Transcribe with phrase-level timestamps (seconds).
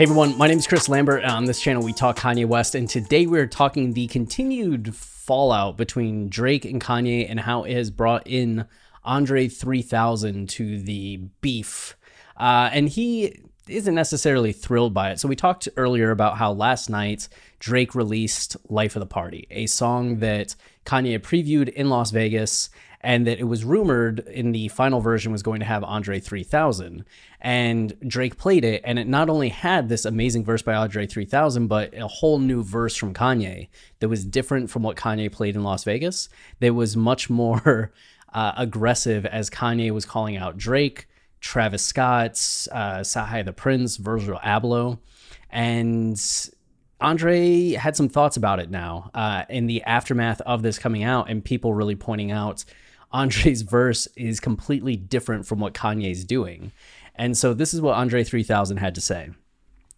[0.00, 1.24] Hey everyone, my name is Chris Lambert.
[1.24, 6.30] On this channel, we talk Kanye West, and today we're talking the continued fallout between
[6.30, 8.64] Drake and Kanye and how it has brought in
[9.04, 11.98] Andre 3000 to the beef.
[12.38, 15.20] Uh, and he isn't necessarily thrilled by it.
[15.20, 17.28] So we talked earlier about how last night
[17.58, 20.56] Drake released Life of the Party, a song that
[20.86, 22.70] Kanye previewed in Las Vegas
[23.02, 27.04] and that it was rumored in the final version was going to have Andre 3000.
[27.40, 31.66] And Drake played it, and it not only had this amazing verse by Andre 3000,
[31.66, 33.68] but a whole new verse from Kanye
[34.00, 36.28] that was different from what Kanye played in Las Vegas.
[36.60, 37.92] That was much more
[38.34, 41.08] uh, aggressive as Kanye was calling out Drake,
[41.40, 42.32] Travis Scott,
[42.70, 44.98] uh, Sahai the Prince, Virgil Abloh.
[45.48, 46.20] And
[47.00, 51.30] Andre had some thoughts about it now uh, in the aftermath of this coming out,
[51.30, 52.64] and people really pointing out
[53.12, 56.72] Andre's verse is completely different from what Kanye's doing.
[57.14, 59.30] And so this is what Andre 3000 had to say.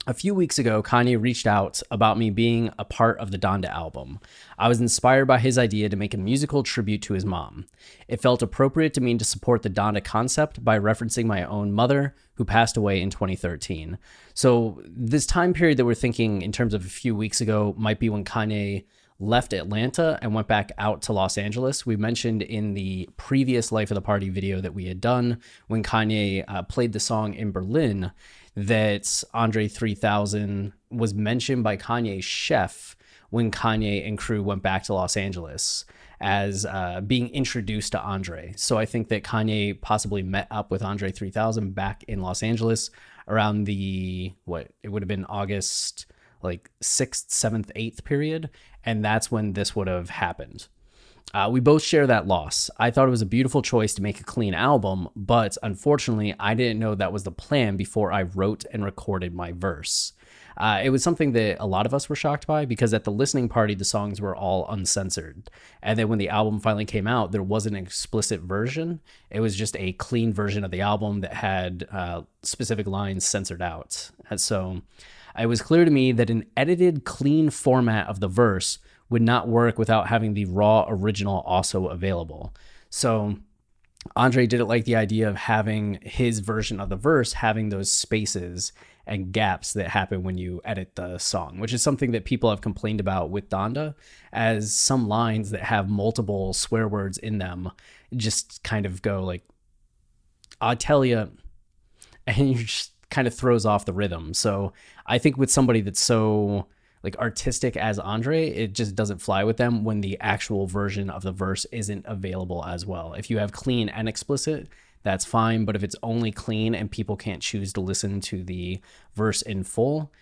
[0.05, 3.68] A few weeks ago, Kanye reached out about me being a part of the Donda
[3.68, 4.18] album.
[4.58, 7.66] I was inspired by his idea to make a musical tribute to his mom.
[8.08, 12.16] It felt appropriate to me to support the Donda concept by referencing my own mother,
[12.34, 13.96] who passed away in 2013.
[14.34, 18.00] So, this time period that we're thinking in terms of a few weeks ago might
[18.00, 18.83] be when Kanye
[19.23, 21.87] left Atlanta and went back out to Los Angeles.
[21.87, 25.84] We mentioned in the previous Life of the Party video that we had done when
[25.84, 28.11] Kanye uh, played the song in Berlin
[28.57, 32.96] that Andre 3000 was mentioned by Kanye's chef
[33.30, 35.85] when Kanye and crew went back to Los Angeles
[36.20, 38.52] as uh, being introduced to Andre.
[38.57, 42.91] So I think that Kanye possibly met up with Andre 3000 back in Los Angeles
[43.29, 46.07] around the, what, it would have been August
[46.42, 48.51] like sixth, seventh, eighth period.
[48.85, 50.69] And that's when this would have happened.
[51.35, 52.69] Uh, we both share that loss.
[52.79, 56.53] I thought it was a beautiful choice to make a clean album, but unfortunately, I
[56.55, 60.13] didn't know that was the plan before I wrote and recorded my verse.
[60.57, 63.11] Uh, it was something that a lot of us were shocked by because at the
[63.13, 65.51] listening party, the songs were all uncensored.
[65.83, 69.01] And then when the album finally came out, there wasn't an explicit version.
[69.30, 73.63] It was just a clean version of the album that had uh, specific lines censored
[73.63, 74.11] out.
[74.30, 74.83] And so
[75.39, 79.48] it was clear to me that an edited, clean format of the verse would not
[79.48, 82.55] work without having the raw original also available.
[82.90, 83.36] So
[84.17, 88.73] Andre didn't like the idea of having his version of the verse having those spaces
[89.07, 92.61] and gaps that happen when you edit the song, which is something that people have
[92.61, 93.95] complained about with Donda,
[94.33, 97.70] as some lines that have multiple swear words in them
[98.17, 99.42] just kind of go like,
[100.61, 101.30] I tell you,
[102.27, 104.33] and you just kind of throws off the rhythm.
[104.35, 104.73] So
[105.07, 106.67] I think with somebody that's so
[107.02, 111.23] like artistic as Andre, it just doesn't fly with them when the actual version of
[111.23, 113.14] the verse isn't available as well.
[113.14, 114.69] If you have clean and explicit,
[115.02, 115.64] that's fine.
[115.64, 118.80] But if it's only clean and people can't choose to listen to the
[119.14, 120.13] verse in full,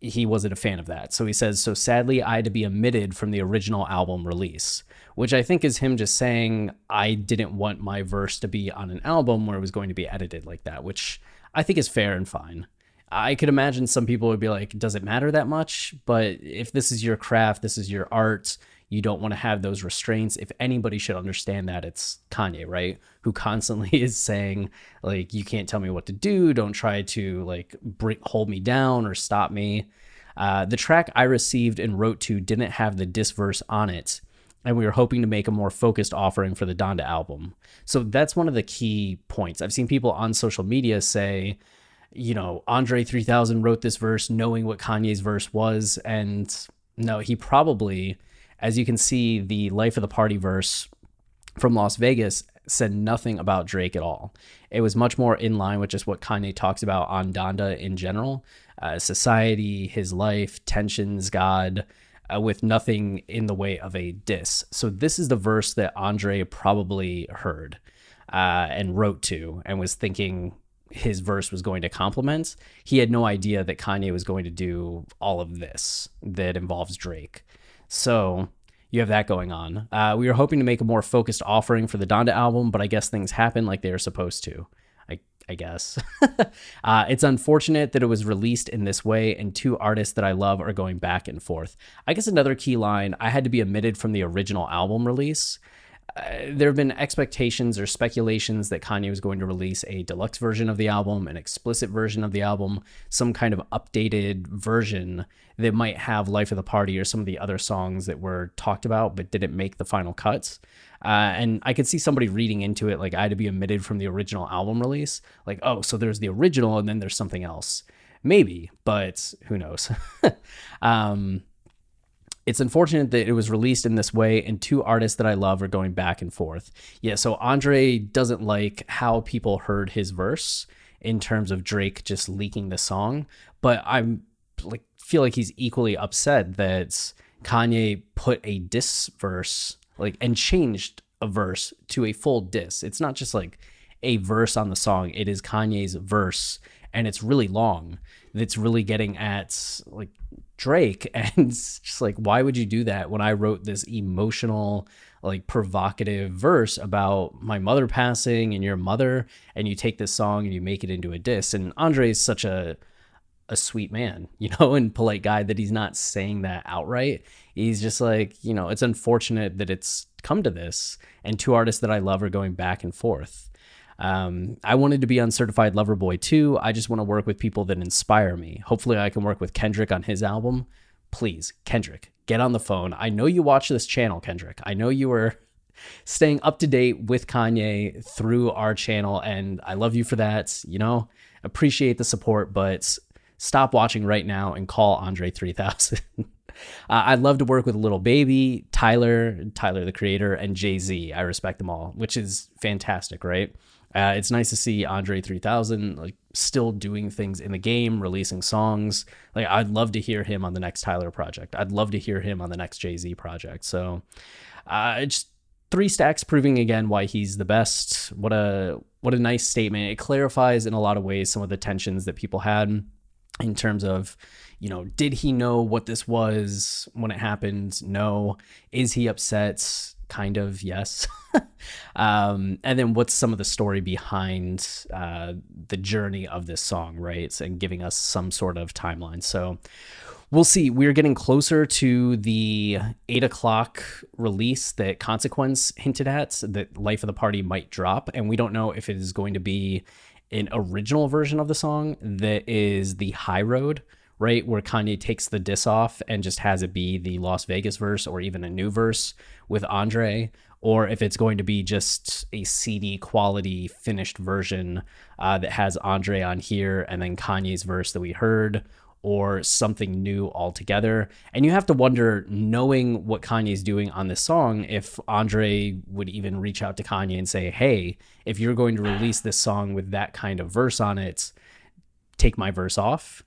[0.00, 1.12] he wasn't a fan of that.
[1.12, 4.84] So he says, So sadly, I had to be omitted from the original album release,
[5.16, 8.90] which I think is him just saying, I didn't want my verse to be on
[8.90, 11.20] an album where it was going to be edited like that, which
[11.54, 12.66] I think is fair and fine.
[13.10, 15.94] I could imagine some people would be like, does it matter that much?
[16.04, 19.62] But if this is your craft, this is your art, you don't want to have
[19.62, 20.36] those restraints.
[20.36, 22.98] If anybody should understand that, it's Kanye, right?
[23.22, 24.70] Who constantly is saying,
[25.02, 26.54] like, you can't tell me what to do.
[26.54, 29.88] Don't try to, like, bring, hold me down or stop me.
[30.36, 34.20] Uh, the track I received and wrote to didn't have the diss verse on it,
[34.64, 37.54] and we were hoping to make a more focused offering for the Donda album.
[37.84, 39.60] So that's one of the key points.
[39.60, 41.58] I've seen people on social media say,
[42.12, 45.98] you know, Andre 3000 wrote this verse knowing what Kanye's verse was.
[46.04, 46.54] And
[46.96, 48.16] no, he probably,
[48.60, 50.88] as you can see, the Life of the Party verse
[51.58, 54.34] from Las Vegas said nothing about Drake at all.
[54.70, 57.96] It was much more in line with just what Kanye talks about on Donda in
[57.96, 58.44] general
[58.80, 61.84] uh, society, his life, tensions, God.
[62.30, 64.62] Uh, with nothing in the way of a diss.
[64.70, 67.78] So, this is the verse that Andre probably heard
[68.30, 70.54] uh, and wrote to and was thinking
[70.90, 72.56] his verse was going to complement.
[72.84, 76.96] He had no idea that Kanye was going to do all of this that involves
[76.96, 77.44] Drake.
[77.88, 78.48] So
[78.90, 79.88] you have that going on.
[79.90, 82.80] Uh, we were hoping to make a more focused offering for the Donda album, but
[82.80, 84.66] I guess things happen like they are supposed to.
[85.10, 85.98] I, I guess.
[86.84, 90.32] uh, it's unfortunate that it was released in this way, and two artists that I
[90.32, 91.76] love are going back and forth.
[92.06, 95.58] I guess another key line I had to be omitted from the original album release.
[96.16, 100.68] There have been expectations or speculations that Kanye was going to release a deluxe version
[100.68, 105.26] of the album, an explicit version of the album, some kind of updated version
[105.58, 108.52] that might have Life of the Party or some of the other songs that were
[108.56, 110.60] talked about but didn't make the final cuts.
[111.04, 113.84] Uh, and I could see somebody reading into it like I had to be omitted
[113.84, 115.20] from the original album release.
[115.46, 117.84] Like, oh, so there's the original and then there's something else.
[118.22, 119.90] Maybe, but who knows?
[120.82, 121.42] um,
[122.48, 125.60] it's unfortunate that it was released in this way, and two artists that I love
[125.60, 126.70] are going back and forth.
[127.02, 130.66] Yeah, so Andre doesn't like how people heard his verse
[130.98, 133.26] in terms of Drake just leaking the song,
[133.60, 134.22] but I'm
[134.62, 137.12] like feel like he's equally upset that
[137.44, 142.82] Kanye put a diss verse like and changed a verse to a full diss.
[142.82, 143.58] It's not just like
[144.02, 146.58] a verse on the song; it is Kanye's verse,
[146.92, 147.98] and it's really long.
[148.34, 150.10] That's really getting at like
[150.56, 151.08] Drake.
[151.14, 154.86] And just like, why would you do that when I wrote this emotional,
[155.22, 160.44] like provocative verse about my mother passing and your mother, and you take this song
[160.44, 161.54] and you make it into a diss?
[161.54, 162.76] And Andre is such a
[163.50, 167.22] a sweet man, you know, and polite guy that he's not saying that outright.
[167.54, 170.98] He's just like, you know, it's unfortunate that it's come to this.
[171.24, 173.50] And two artists that I love are going back and forth.
[173.98, 176.58] Um, I wanted to be on Certified Lover Boy too.
[176.60, 178.62] I just want to work with people that inspire me.
[178.66, 180.66] Hopefully, I can work with Kendrick on his album.
[181.10, 182.94] Please, Kendrick, get on the phone.
[182.96, 184.60] I know you watch this channel, Kendrick.
[184.64, 185.34] I know you were
[186.04, 190.62] staying up to date with Kanye through our channel, and I love you for that.
[190.66, 191.08] You know,
[191.42, 192.98] appreciate the support, but
[193.38, 196.00] stop watching right now and call Andre 3000.
[196.18, 196.22] uh,
[196.88, 201.12] I'd love to work with Lil Baby, Tyler, Tyler the Creator, and Jay Z.
[201.12, 203.54] I respect them all, which is fantastic, right?
[203.94, 208.42] Uh, it's nice to see Andre 3000 like still doing things in the game, releasing
[208.42, 209.06] songs.
[209.34, 211.54] Like I'd love to hear him on the next Tyler project.
[211.56, 213.64] I'd love to hear him on the next Jay Z project.
[213.64, 214.02] So,
[214.66, 215.28] uh, just
[215.70, 218.08] three stacks proving again why he's the best.
[218.08, 219.90] What a what a nice statement.
[219.90, 222.84] It clarifies in a lot of ways some of the tensions that people had
[223.40, 224.16] in terms of
[224.58, 228.36] you know did he know what this was when it happened no
[228.72, 231.06] is he upset kind of yes.
[231.96, 235.34] Um, and then what's some of the story behind uh,
[235.68, 237.38] the journey of this song right?
[237.40, 239.22] And giving us some sort of timeline.
[239.22, 239.58] So
[240.30, 240.70] we'll see.
[240.70, 242.78] We're getting closer to the
[243.08, 243.82] eight o'clock
[244.16, 248.10] release that consequence hinted at that life of the party might drop.
[248.14, 249.84] And we don't know if it is going to be
[250.30, 253.82] an original version of the song that is the high road
[254.18, 254.46] right?
[254.46, 258.06] Where Kanye takes the diss off and just has it be the Las Vegas verse
[258.06, 259.14] or even a new verse
[259.48, 260.30] with Andre,
[260.60, 264.82] or if it's going to be just a CD quality finished version
[265.18, 268.64] uh, that has Andre on here and then Kanye's verse that we heard,
[269.02, 271.08] or something new altogether.
[271.32, 276.08] And you have to wonder, knowing what Kanye's doing on this song, if Andre would
[276.08, 279.74] even reach out to Kanye and say, hey, if you're going to release this song
[279.74, 281.32] with that kind of verse on it,
[282.16, 283.22] take my verse off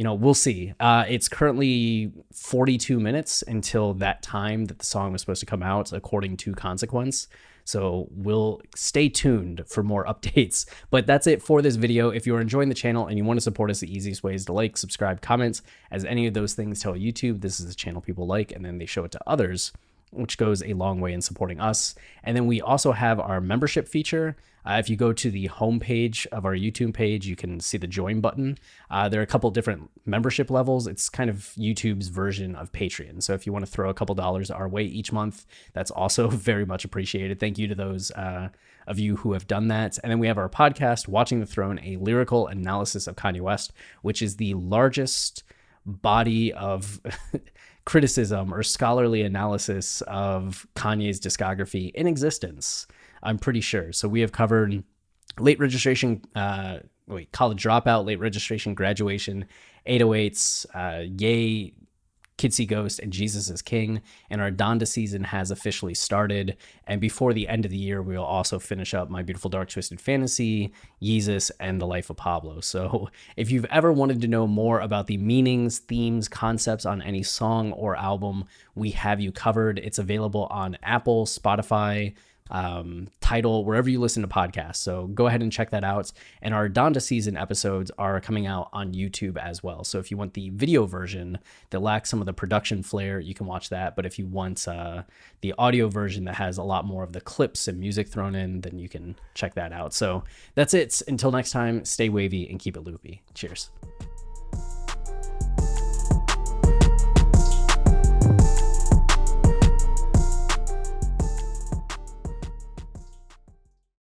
[0.00, 0.72] you know, we'll see.
[0.80, 5.62] Uh, it's currently 42 minutes until that time that the song was supposed to come
[5.62, 7.28] out, according to Consequence.
[7.64, 10.64] So we'll stay tuned for more updates.
[10.88, 12.08] But that's it for this video.
[12.08, 14.46] If you're enjoying the channel and you want to support us, the easiest way is
[14.46, 18.00] to like, subscribe, comments, as any of those things tell YouTube this is a channel
[18.00, 19.70] people like, and then they show it to others
[20.10, 21.94] which goes a long way in supporting us.
[22.22, 24.36] And then we also have our membership feature.
[24.64, 27.86] Uh, if you go to the homepage of our YouTube page, you can see the
[27.86, 28.58] join button.
[28.90, 30.86] Uh, there are a couple different membership levels.
[30.86, 33.22] It's kind of YouTube's version of Patreon.
[33.22, 36.28] So if you want to throw a couple dollars our way each month, that's also
[36.28, 37.40] very much appreciated.
[37.40, 38.50] Thank you to those uh,
[38.86, 39.98] of you who have done that.
[40.02, 43.72] And then we have our podcast, Watching the Throne, a lyrical analysis of Kanye West,
[44.02, 45.42] which is the largest
[45.86, 47.00] body of
[47.90, 52.86] criticism or scholarly analysis of Kanye's discography in existence.
[53.20, 53.92] I'm pretty sure.
[53.92, 54.84] So we have covered
[55.40, 56.78] late registration, uh,
[57.08, 59.44] wait, college dropout, late registration, graduation,
[59.88, 61.74] 808s, uh, Ye,
[62.40, 64.00] Kids See Ghost and Jesus is King.
[64.30, 66.56] And our Donda season has officially started.
[66.86, 70.00] And before the end of the year, we'll also finish up My Beautiful Dark Twisted
[70.00, 72.60] Fantasy, Yeezus, and The Life of Pablo.
[72.60, 77.22] So if you've ever wanted to know more about the meanings, themes, concepts on any
[77.22, 79.78] song or album, we have you covered.
[79.78, 82.14] It's available on Apple, Spotify,
[82.50, 84.76] um, Tidal wherever you listen to podcasts.
[84.76, 86.12] So go ahead and check that out.
[86.42, 89.84] And our Donda season episodes are coming out on YouTube as well.
[89.84, 91.38] So if you want the video version
[91.70, 93.96] that lacks some of the production flair, you can watch that.
[93.96, 95.02] But if you want uh,
[95.40, 98.60] the audio version that has a lot more of the clips and music thrown in,
[98.60, 99.94] then you can check that out.
[99.94, 101.02] So that's it.
[101.06, 103.22] Until next time, stay wavy and keep it loopy.
[103.34, 103.70] Cheers.